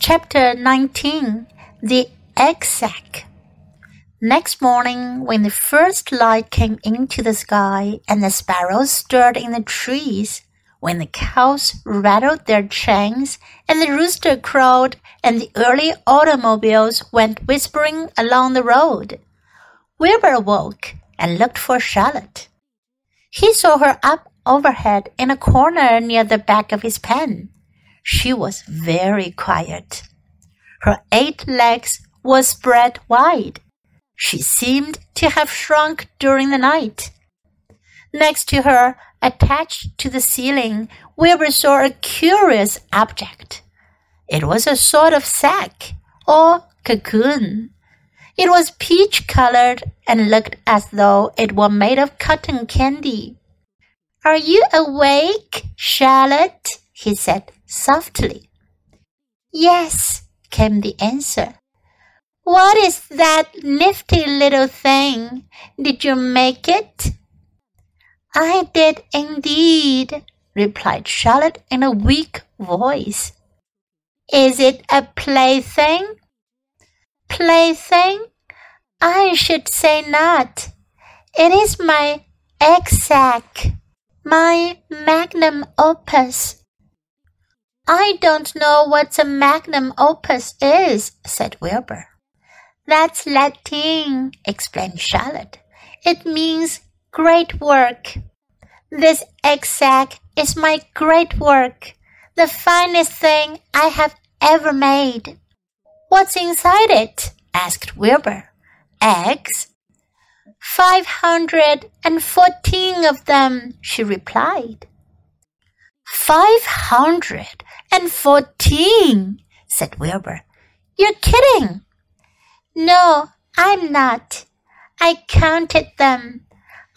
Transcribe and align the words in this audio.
Chapter 0.00 0.54
19 0.54 1.48
The 1.82 2.08
Egg 2.36 2.64
Sac. 2.64 3.26
Next 4.22 4.62
morning, 4.62 5.24
when 5.24 5.42
the 5.42 5.50
first 5.50 6.12
light 6.12 6.50
came 6.50 6.78
into 6.84 7.20
the 7.20 7.34
sky 7.34 7.98
and 8.06 8.22
the 8.22 8.30
sparrows 8.30 8.92
stirred 8.92 9.36
in 9.36 9.50
the 9.50 9.60
trees, 9.60 10.42
when 10.78 10.98
the 10.98 11.06
cows 11.06 11.82
rattled 11.84 12.46
their 12.46 12.62
chains 12.62 13.38
and 13.68 13.82
the 13.82 13.90
rooster 13.90 14.36
crowed 14.36 14.96
and 15.24 15.40
the 15.40 15.50
early 15.56 15.92
automobiles 16.06 17.04
went 17.12 17.46
whispering 17.48 18.08
along 18.16 18.52
the 18.52 18.62
road, 18.62 19.18
Wilbur 19.98 20.28
awoke 20.28 20.94
and 21.18 21.38
looked 21.38 21.58
for 21.58 21.80
Charlotte. 21.80 22.48
He 23.30 23.52
saw 23.52 23.78
her 23.78 23.98
up 24.04 24.30
overhead 24.46 25.10
in 25.18 25.32
a 25.32 25.36
corner 25.36 26.00
near 26.00 26.22
the 26.22 26.38
back 26.38 26.70
of 26.70 26.82
his 26.82 26.98
pen. 26.98 27.50
She 28.02 28.32
was 28.32 28.62
very 28.62 29.30
quiet. 29.30 30.02
Her 30.82 31.00
eight 31.12 31.46
legs 31.46 32.00
were 32.22 32.42
spread 32.42 33.00
wide. 33.08 33.60
She 34.16 34.40
seemed 34.42 34.98
to 35.14 35.30
have 35.30 35.50
shrunk 35.50 36.08
during 36.18 36.50
the 36.50 36.58
night. 36.58 37.10
Next 38.12 38.48
to 38.48 38.62
her, 38.62 38.96
attached 39.22 39.98
to 39.98 40.08
the 40.08 40.20
ceiling, 40.20 40.88
Wilbur 41.16 41.50
saw 41.50 41.84
a 41.84 41.90
curious 41.90 42.80
object. 42.92 43.62
It 44.28 44.44
was 44.44 44.66
a 44.66 44.76
sort 44.76 45.12
of 45.12 45.24
sack 45.24 45.94
or 46.26 46.64
cocoon. 46.84 47.70
It 48.36 48.48
was 48.50 48.72
peach 48.72 49.26
colored 49.26 49.82
and 50.06 50.30
looked 50.30 50.56
as 50.66 50.88
though 50.90 51.32
it 51.36 51.52
were 51.52 51.68
made 51.68 51.98
of 51.98 52.18
cotton 52.18 52.66
candy. 52.66 53.36
Are 54.24 54.36
you 54.36 54.62
awake, 54.72 55.64
Charlotte? 55.76 56.78
he 56.92 57.14
said 57.14 57.50
softly. 57.68 58.50
Yes, 59.52 60.22
came 60.50 60.80
the 60.80 60.96
answer. 61.00 61.54
What 62.42 62.76
is 62.78 63.06
that 63.08 63.62
nifty 63.62 64.24
little 64.26 64.68
thing? 64.68 65.44
Did 65.80 66.02
you 66.02 66.16
make 66.16 66.66
it? 66.66 67.12
I 68.34 68.68
did 68.72 69.02
indeed, 69.12 70.24
replied 70.54 71.06
Charlotte 71.06 71.62
in 71.70 71.82
a 71.82 71.90
weak 71.90 72.40
voice. 72.58 73.32
Is 74.32 74.60
it 74.60 74.82
a 74.90 75.02
plaything? 75.02 76.14
Plaything? 77.28 78.24
I 79.00 79.34
should 79.34 79.68
say 79.68 80.02
not. 80.08 80.70
It 81.38 81.52
is 81.52 81.78
my 81.78 82.24
sack, 82.86 83.72
my 84.24 84.78
magnum 84.90 85.66
opus. 85.78 86.57
I 87.90 88.18
don't 88.20 88.54
know 88.54 88.84
what 88.86 89.18
a 89.18 89.24
magnum 89.24 89.94
opus 89.96 90.54
is, 90.60 91.12
said 91.24 91.56
Wilbur. 91.58 92.06
That's 92.86 93.26
Latin, 93.26 94.32
explained 94.44 95.00
Charlotte. 95.00 95.58
It 96.04 96.26
means 96.26 96.80
great 97.12 97.58
work. 97.62 98.18
This 98.90 99.24
egg 99.42 99.64
sac 99.64 100.20
is 100.36 100.54
my 100.54 100.82
great 100.92 101.38
work, 101.38 101.94
the 102.36 102.46
finest 102.46 103.12
thing 103.12 103.60
I 103.72 103.86
have 103.86 104.14
ever 104.42 104.74
made. 104.74 105.38
What's 106.10 106.36
inside 106.36 106.90
it? 106.90 107.32
asked 107.54 107.96
Wilbur. 107.96 108.50
Eggs? 109.00 109.68
Five 110.60 111.06
hundred 111.06 111.90
and 112.04 112.22
fourteen 112.22 113.06
of 113.06 113.24
them, 113.24 113.78
she 113.80 114.04
replied. 114.04 114.86
Five 116.28 116.66
hundred 116.66 117.64
and 117.90 118.12
fourteen, 118.12 119.40
said 119.66 119.98
Wilbur. 119.98 120.42
You're 120.98 121.14
kidding. 121.22 121.80
No, 122.76 123.30
I'm 123.56 123.90
not. 123.90 124.44
I 125.00 125.24
counted 125.26 125.86
them. 125.96 126.44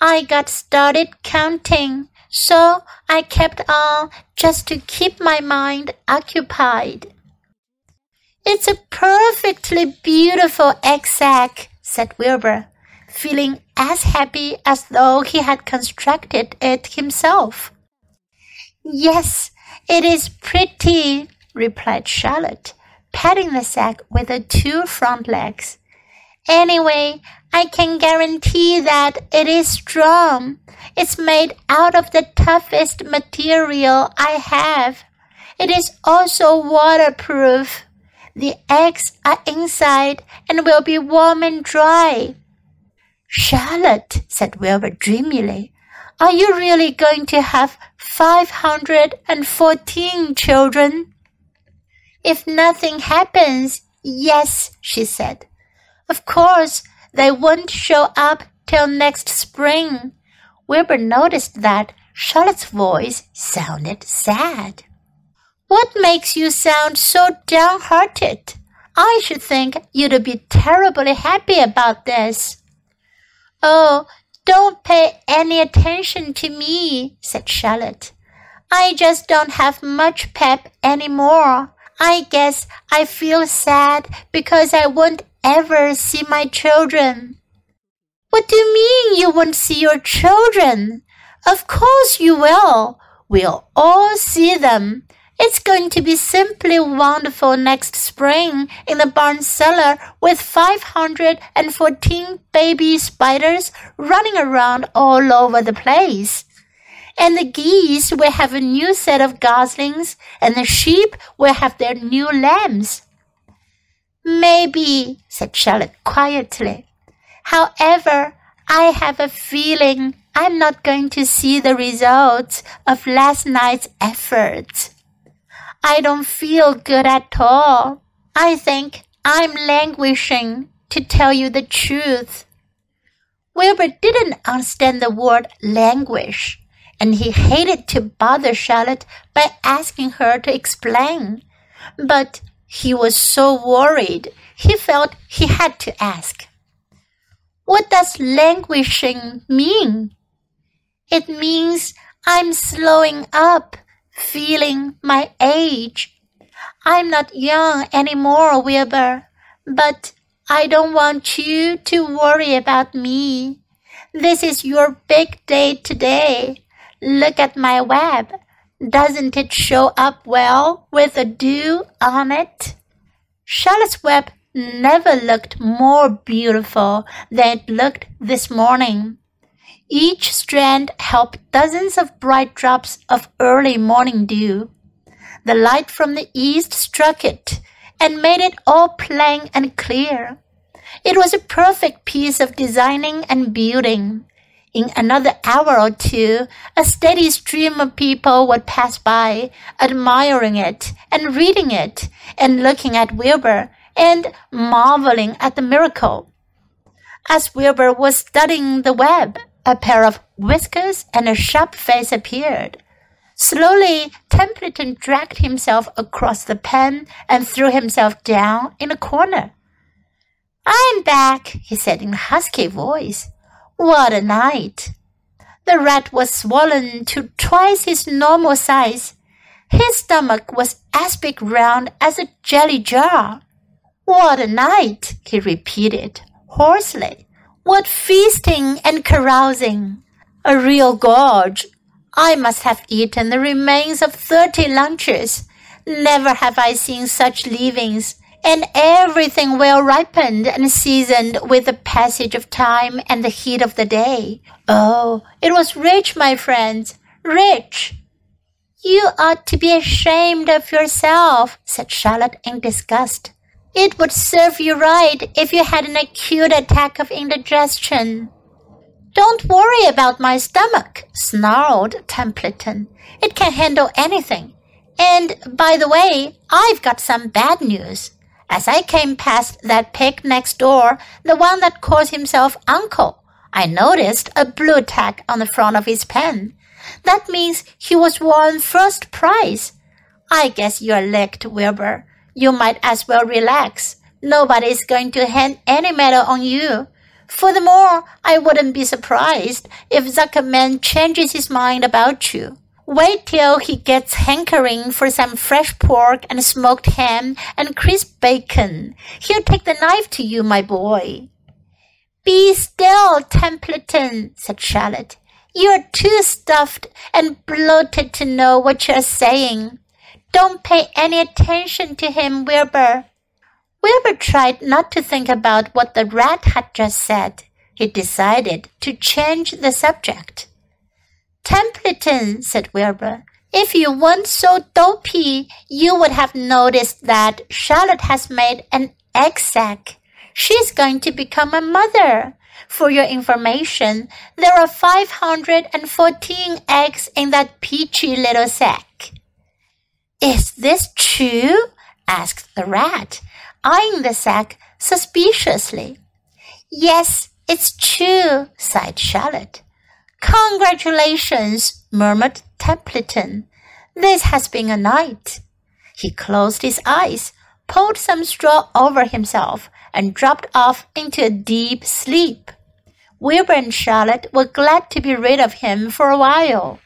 I 0.02 0.24
got 0.24 0.50
started 0.50 1.24
counting, 1.24 2.10
so 2.28 2.84
I 3.08 3.22
kept 3.22 3.62
on 3.70 4.10
just 4.36 4.68
to 4.68 4.80
keep 4.80 5.22
my 5.22 5.40
mind 5.40 5.94
occupied. 6.10 7.14
It's 8.46 8.68
a 8.68 8.84
perfectly 8.90 9.96
beautiful 10.04 10.74
egg 10.84 11.08
sac, 11.08 11.70
said 11.82 12.14
Wilbur, 12.18 12.66
feeling 13.08 13.62
as 13.78 14.04
happy 14.04 14.58
as 14.66 14.84
though 14.90 15.22
he 15.22 15.42
had 15.42 15.66
constructed 15.66 16.58
it 16.60 16.88
himself. 16.88 17.72
Yes, 18.84 19.52
it 19.88 20.04
is 20.04 20.30
pretty, 20.30 21.30
replied 21.54 22.08
Charlotte, 22.08 22.74
patting 23.12 23.54
the 23.54 23.64
sack 23.64 24.02
with 24.10 24.30
her 24.30 24.40
two 24.40 24.86
front 24.86 25.28
legs. 25.28 25.78
Anyway, 26.48 27.22
I 27.54 27.66
can 27.66 28.00
guarantee 28.00 28.80
that 28.82 29.20
it 29.32 29.48
is 29.48 29.68
strong. 29.68 30.58
It's 30.98 31.18
made 31.18 31.56
out 31.70 31.94
of 31.94 32.12
the 32.12 32.28
toughest 32.36 33.04
material 33.04 34.12
I 34.18 34.32
have. 34.44 35.04
It 35.60 35.70
is 35.70 35.92
also 36.04 36.58
waterproof. 36.58 37.84
The 38.36 38.56
eggs 38.68 39.12
are 39.24 39.44
inside 39.46 40.24
and 40.50 40.66
will 40.66 40.82
be 40.82 40.98
warm 40.98 41.44
and 41.44 41.64
dry. 41.64 42.36
Charlotte, 43.28 44.24
said 44.28 44.56
Wilbur 44.56 44.90
dreamily, 44.90 45.74
are 46.20 46.32
you 46.32 46.56
really 46.56 46.92
going 46.92 47.26
to 47.28 47.42
have 47.42 47.78
five 48.02 48.50
hundred 48.50 49.16
and 49.28 49.48
fourteen 49.48 50.36
children? 50.36 51.14
If 52.24 52.46
nothing 52.46 53.00
happens, 53.00 53.82
yes, 54.04 54.76
she 54.82 55.06
said. 55.06 55.46
Of 56.10 56.26
course, 56.26 56.84
they 57.14 57.32
won't 57.32 57.70
show 57.70 58.10
up 58.18 58.44
till 58.66 58.88
next 58.88 59.30
spring. 59.30 60.14
Wilbur 60.68 60.98
noticed 60.98 61.62
that 61.62 61.94
Charlotte's 62.14 62.66
voice 62.66 63.24
sounded 63.34 64.04
sad. 64.04 64.84
What 65.68 65.94
makes 65.96 66.36
you 66.36 66.52
sound 66.52 66.98
so 66.98 67.30
downhearted? 67.46 68.56
I 68.96 69.22
should 69.24 69.42
think 69.42 69.78
you'd 69.94 70.24
be 70.24 70.46
terribly 70.50 71.14
happy 71.14 71.60
about 71.60 72.06
this. 72.06 72.58
Oh, 73.64 74.06
don't 74.52 74.84
pay 74.84 75.18
any 75.30 75.62
attention 75.62 76.34
to 76.34 76.50
me, 76.50 77.16
said 77.22 77.48
Charlotte. 77.48 78.12
I 78.70 78.94
just 78.96 79.30
don't 79.30 79.52
have 79.52 79.82
much 79.82 80.34
pep 80.34 80.68
anymore. 80.84 81.74
I 82.02 82.28
guess 82.30 82.68
I 82.92 83.06
feel 83.06 83.48
sad 83.48 84.10
because 84.34 84.74
I 84.74 84.88
won't 84.88 85.22
ever 85.42 85.96
see 85.96 86.24
my 86.28 86.48
children. 86.48 87.38
What 88.30 88.50
do 88.50 88.58
you 88.58 88.74
mean 88.74 89.22
you 89.22 89.30
won't 89.32 89.56
see 89.56 89.80
your 89.80 90.00
children? 90.00 91.04
Of 91.48 91.66
course 91.68 92.20
you 92.20 92.36
will. 92.36 93.00
We'll 93.30 93.70
all 93.74 94.18
see 94.18 94.58
them. 94.58 95.08
It's 95.44 95.58
going 95.58 95.90
to 95.90 96.04
be 96.04 96.18
simply 96.18 96.80
wonderful 96.80 97.58
next 97.58 97.96
spring 97.96 98.70
in 98.88 99.00
the 99.00 99.08
barn 99.08 99.42
cellar 99.42 99.98
with 100.22 100.40
514 100.40 102.40
baby 102.54 103.00
spiders 103.00 103.72
running 103.98 104.38
around 104.38 104.86
all 104.94 105.34
over 105.34 105.64
the 105.64 105.74
place. 105.74 106.46
And 107.18 107.36
the 107.36 107.44
geese 107.44 108.12
will 108.12 108.30
have 108.30 108.54
a 108.54 108.62
new 108.62 108.94
set 108.94 109.20
of 109.20 109.40
goslings, 109.40 110.16
and 110.40 110.54
the 110.54 110.64
sheep 110.64 111.16
will 111.40 111.56
have 111.56 111.76
their 111.80 111.96
new 111.96 112.32
lambs. 112.32 113.02
Maybe, 114.24 115.24
said 115.28 115.56
Charlotte 115.56 115.96
quietly. 116.04 116.86
However, 117.46 118.36
I 118.68 118.92
have 118.92 119.20
a 119.20 119.28
feeling 119.28 120.14
I'm 120.36 120.60
not 120.60 120.84
going 120.84 121.10
to 121.10 121.26
see 121.26 121.60
the 121.60 121.76
results 121.76 122.62
of 122.86 123.08
last 123.08 123.48
night's 123.48 123.90
efforts. 124.00 124.91
I 125.84 126.02
don't 126.02 126.26
feel 126.26 126.74
good 126.74 127.06
at 127.06 127.36
all. 127.40 128.04
I 128.36 128.56
think 128.56 129.04
I'm 129.26 129.54
languishing, 129.54 130.70
to 130.90 131.04
tell 131.04 131.34
you 131.34 131.50
the 131.50 131.62
truth. 131.62 132.46
Wilbur 133.56 133.88
didn't 134.02 134.40
understand 134.46 135.02
the 135.02 135.10
word 135.10 135.48
languish, 135.62 136.62
and 137.00 137.16
he 137.16 137.32
hated 137.32 137.88
to 137.90 138.02
bother 138.02 138.54
Charlotte 138.54 139.06
by 139.34 139.48
asking 139.64 140.12
her 140.12 140.40
to 140.40 140.54
explain. 140.54 141.44
But 141.98 142.42
he 142.68 142.94
was 142.94 143.16
so 143.18 143.68
worried, 143.68 144.32
he 144.56 144.78
felt 144.78 145.16
he 145.28 145.48
had 145.48 145.80
to 145.80 146.04
ask. 146.04 146.48
What 147.66 147.90
does 147.90 148.20
languishing 148.20 149.42
mean? 149.48 150.16
It 151.10 151.28
means 151.28 151.94
I'm 152.26 152.54
slowing 152.54 153.26
up, 153.34 153.78
feeling 154.12 154.96
my 155.02 155.32
age. 155.40 156.22
I'm 156.86 157.10
not 157.10 157.36
young 157.36 157.88
anymore, 157.94 158.62
Wilbur, 158.62 159.28
but 159.66 160.14
I 160.50 160.68
don't 160.68 160.94
want 160.94 161.38
you 161.38 161.78
to 161.78 162.18
worry 162.18 162.56
about 162.56 162.94
me. 162.94 163.62
This 164.14 164.44
is 164.44 164.66
your 164.66 164.98
big 165.08 165.46
day 165.46 165.76
today. 165.76 166.64
Look 167.02 167.40
at 167.40 167.56
my 167.56 167.82
web. 167.82 168.34
Doesn't 168.90 169.38
it 169.38 169.54
show 169.54 169.94
up 169.96 170.26
well 170.28 170.88
with 170.92 171.16
a 171.18 171.26
dew 171.26 171.86
on 172.02 172.32
it? 172.32 172.76
Charlotte's 173.46 174.04
web 174.04 174.32
never 174.54 175.16
looked 175.16 175.60
more 175.60 176.10
beautiful 176.10 177.06
than 177.30 177.60
it 177.60 177.70
looked 177.70 178.08
this 178.20 178.50
morning. 178.50 179.18
Each 179.94 180.34
strand 180.34 180.92
held 181.00 181.38
dozens 181.52 181.98
of 181.98 182.18
bright 182.22 182.56
drops 182.56 183.00
of 183.10 183.28
early 183.42 183.78
morning 183.78 184.26
dew. 184.26 184.72
The 185.44 185.54
light 185.54 185.92
from 185.92 186.16
the 186.16 186.30
east 186.34 186.74
struck 186.74 187.26
it 187.26 187.60
and 188.00 188.22
made 188.22 188.40
it 188.40 188.56
all 188.66 188.96
plain 188.96 189.50
and 189.54 189.76
clear. 189.76 190.38
It 191.04 191.18
was 191.18 191.34
a 191.34 191.40
perfect 191.40 192.06
piece 192.06 192.40
of 192.40 192.56
designing 192.56 193.26
and 193.26 193.54
building. 193.54 194.24
In 194.74 194.94
another 194.96 195.36
hour 195.44 195.78
or 195.78 195.92
two, 195.92 196.48
a 196.78 196.86
steady 196.86 197.30
stream 197.30 197.82
of 197.82 197.98
people 197.98 198.48
would 198.48 198.66
pass 198.66 198.98
by, 198.98 199.52
admiring 199.82 200.56
it 200.56 200.94
and 201.12 201.36
reading 201.36 201.70
it 201.70 202.08
and 202.38 202.64
looking 202.64 202.96
at 202.96 203.12
Wilbur 203.12 203.70
and 203.98 204.32
marveling 204.54 205.36
at 205.42 205.58
the 205.58 205.62
miracle. 205.62 206.32
As 207.28 207.54
Wilbur 207.54 207.92
was 207.92 208.16
studying 208.16 208.84
the 208.84 208.94
web, 208.94 209.38
a 209.66 209.76
pair 209.76 210.04
of 210.06 210.20
whiskers 210.38 211.06
and 211.14 211.28
a 211.28 211.36
sharp 211.36 211.76
face 211.76 212.12
appeared. 212.12 212.82
Slowly, 213.36 214.12
Templeton 214.30 214.98
dragged 215.00 215.40
himself 215.40 215.88
across 215.98 216.44
the 216.44 216.56
pen 216.56 217.08
and 217.28 217.48
threw 217.48 217.72
himself 217.72 218.24
down 218.24 218.76
in 218.80 218.92
a 218.92 218.98
corner. 218.98 219.54
I'm 220.66 221.02
back, 221.02 221.48
he 221.48 221.76
said 221.76 222.02
in 222.02 222.14
a 222.14 222.18
husky 222.18 222.68
voice. 222.68 223.30
What 223.78 224.14
a 224.14 224.22
night! 224.22 224.92
The 225.66 225.80
rat 225.80 226.14
was 226.14 226.30
swollen 226.30 227.06
to 227.06 227.30
twice 227.38 227.86
his 227.86 228.06
normal 228.06 228.56
size. 228.56 229.16
His 229.70 229.96
stomach 229.96 230.52
was 230.56 230.82
as 230.94 231.16
big 231.16 231.42
round 231.42 231.92
as 232.00 232.20
a 232.20 232.30
jelly 232.44 232.80
jar. 232.80 233.42
What 234.06 234.40
a 234.40 234.48
night! 234.48 235.16
he 235.26 235.40
repeated 235.40 236.22
hoarsely. 236.48 237.28
What 237.64 237.86
feasting 237.86 238.80
and 238.84 239.06
carousing! 239.06 240.02
A 240.44 240.58
real 240.58 240.96
gorge. 240.96 241.68
I 242.16 242.36
must 242.36 242.64
have 242.64 242.84
eaten 242.88 243.30
the 243.30 243.40
remains 243.40 244.02
of 244.02 244.14
thirty 244.14 244.68
lunches. 244.68 245.48
Never 245.86 246.34
have 246.34 246.58
I 246.58 246.74
seen 246.74 247.06
such 247.06 247.46
leavings 247.46 248.16
and 248.44 248.66
everything 248.74 249.60
well 249.60 249.84
ripened 249.84 250.48
and 250.48 250.72
seasoned 250.72 251.38
with 251.44 251.66
the 251.66 251.74
passage 251.74 252.34
of 252.34 252.50
time 252.50 253.00
and 253.08 253.24
the 253.24 253.30
heat 253.30 253.62
of 253.62 253.76
the 253.76 253.86
day. 253.86 254.42
Oh, 254.68 255.22
it 255.42 255.52
was 255.52 255.76
rich, 255.76 256.16
my 256.16 256.36
friends, 256.36 256.98
rich. 257.24 257.94
You 258.84 259.10
ought 259.20 259.46
to 259.48 259.58
be 259.58 259.78
ashamed 259.78 260.50
of 260.50 260.72
yourself, 260.72 261.60
said 261.64 261.92
Charlotte 261.92 262.38
in 262.44 262.60
disgust. 262.60 263.32
It 263.74 263.98
would 263.98 264.12
serve 264.12 264.60
you 264.60 264.76
right 264.76 265.32
if 265.36 265.54
you 265.54 265.64
had 265.64 265.86
an 265.86 265.96
acute 265.96 266.52
attack 266.52 267.00
of 267.00 267.10
indigestion. 267.10 268.30
Don't 269.14 269.46
worry 269.46 269.86
about 269.88 270.20
my 270.20 270.38
stomach, 270.38 271.06
snarled 271.14 272.08
Templeton. 272.08 272.88
It 273.22 273.36
can 273.36 273.54
handle 273.54 273.90
anything. 273.96 274.54
And 275.00 275.36
by 275.48 275.78
the 275.78 275.90
way, 275.90 276.38
I've 276.50 276.82
got 276.82 277.00
some 277.00 277.30
bad 277.30 277.62
news. 277.62 278.12
As 278.50 278.68
I 278.68 278.82
came 278.82 279.16
past 279.16 279.62
that 279.64 279.94
pig 279.94 280.26
next 280.26 280.60
door, 280.60 281.00
the 281.24 281.38
one 281.38 281.62
that 281.62 281.82
calls 281.82 282.10
himself 282.10 282.58
Uncle, 282.68 283.24
I 283.54 283.66
noticed 283.66 284.30
a 284.36 284.46
blue 284.46 284.82
tag 284.82 285.24
on 285.30 285.40
the 285.40 285.46
front 285.46 285.78
of 285.78 285.86
his 285.86 286.04
pen. 286.04 286.56
That 287.04 287.30
means 287.30 287.64
he 287.78 287.96
was 287.96 288.20
won 288.20 288.60
first 288.60 289.12
prize. 289.12 289.74
I 290.30 290.50
guess 290.50 290.82
you're 290.82 291.02
licked, 291.02 291.46
Wilbur. 291.46 292.06
You 292.34 292.52
might 292.52 292.80
as 292.84 293.08
well 293.08 293.26
relax. 293.26 293.98
Nobody's 294.22 294.86
going 294.86 295.12
to 295.14 295.26
hand 295.26 295.60
any 295.66 295.92
medal 295.92 296.22
on 296.22 296.44
you. 296.44 296.88
Furthermore, 297.28 298.04
I 298.24 298.38
wouldn't 298.38 298.74
be 298.74 298.86
surprised 298.86 299.68
if 299.90 300.06
Zuckerman 300.06 300.82
changes 300.82 301.32
his 301.32 301.50
mind 301.50 301.84
about 301.84 302.34
you. 302.34 302.58
Wait 302.86 303.26
till 303.26 303.60
he 303.60 303.78
gets 303.78 304.16
hankering 304.16 304.92
for 304.92 305.10
some 305.10 305.38
fresh 305.38 305.78
pork 305.80 306.26
and 306.30 306.44
smoked 306.44 306.88
ham 306.88 307.38
and 307.58 307.76
crisp 307.76 308.20
bacon. 308.20 308.96
He'll 309.22 309.44
take 309.44 309.64
the 309.64 309.76
knife 309.76 310.10
to 310.12 310.24
you, 310.24 310.44
my 310.44 310.62
boy. 310.62 311.30
Be 312.26 312.54
still, 312.54 313.22
Templeton, 313.22 314.34
said 314.36 314.60
Charlotte. 314.60 315.16
You're 315.56 315.86
too 315.92 316.22
stuffed 316.22 316.88
and 317.14 317.44
bloated 317.46 318.14
to 318.14 318.26
know 318.26 318.60
what 318.60 318.88
you're 318.88 319.02
saying. 319.02 319.80
Don't 320.32 320.64
pay 320.64 320.88
any 320.96 321.20
attention 321.20 321.96
to 321.98 322.12
him, 322.12 322.46
Wilbur. 322.46 323.06
Wilbur 323.84 324.16
tried 324.16 324.62
not 324.62 324.92
to 324.92 325.02
think 325.02 325.28
about 325.28 325.74
what 325.76 325.94
the 325.94 326.06
rat 326.06 326.46
had 326.46 326.74
just 326.74 327.00
said. 327.04 327.44
He 327.74 327.88
decided 327.88 328.70
to 328.82 328.94
change 328.94 329.52
the 329.52 329.72
subject. 329.72 330.48
Templeton, 331.44 332.44
said 332.44 332.70
Wilbur, 332.74 333.24
if 333.52 333.76
you 333.76 333.92
weren't 333.92 334.28
so 334.28 334.66
dopey, 334.74 335.50
you 335.68 335.96
would 335.96 336.12
have 336.12 336.36
noticed 336.36 337.04
that 337.06 337.42
Charlotte 337.50 338.02
has 338.02 338.30
made 338.30 338.64
an 338.72 338.94
egg 339.14 339.40
sac. 339.40 339.98
She's 340.34 340.72
going 340.72 341.02
to 341.02 341.12
become 341.12 341.54
a 341.54 341.62
mother. 341.62 342.38
For 342.70 342.90
your 342.90 343.04
information, 343.06 344.08
there 344.38 344.54
are 344.54 344.68
514 344.68 346.60
eggs 346.70 347.10
in 347.16 347.32
that 347.32 347.60
peachy 347.60 348.16
little 348.16 348.48
sack. 348.48 348.86
Is 350.22 350.52
this 350.52 350.90
true? 350.96 351.58
asked 352.08 352.54
the 352.56 352.66
rat, 352.66 353.22
eyeing 353.64 354.04
the 354.04 354.14
sack 354.14 354.60
suspiciously. 354.78 355.98
Yes, 356.70 357.30
it's 357.50 357.76
true, 357.76 358.50
sighed 358.58 359.00
Charlotte. 359.00 359.64
Congratulations, 360.22 361.84
murmured 361.92 362.42
Templeton. 362.60 363.48
This 363.96 364.22
has 364.24 364.48
been 364.48 364.70
a 364.70 364.78
night. 364.78 365.40
He 365.96 366.12
closed 366.12 366.62
his 366.62 366.80
eyes, 366.86 367.34
pulled 367.68 367.98
some 367.98 368.24
straw 368.24 368.70
over 368.76 369.06
himself, 369.06 369.72
and 369.92 370.14
dropped 370.14 370.48
off 370.54 370.86
into 370.96 371.26
a 371.26 371.32
deep 371.32 371.84
sleep. 371.84 372.52
Wilbur 373.20 373.54
and 373.54 373.74
Charlotte 373.74 374.28
were 374.32 374.46
glad 374.46 374.92
to 374.92 375.02
be 375.02 375.16
rid 375.16 375.40
of 375.40 375.54
him 375.54 375.90
for 375.90 376.10
a 376.10 376.18
while. 376.18 376.80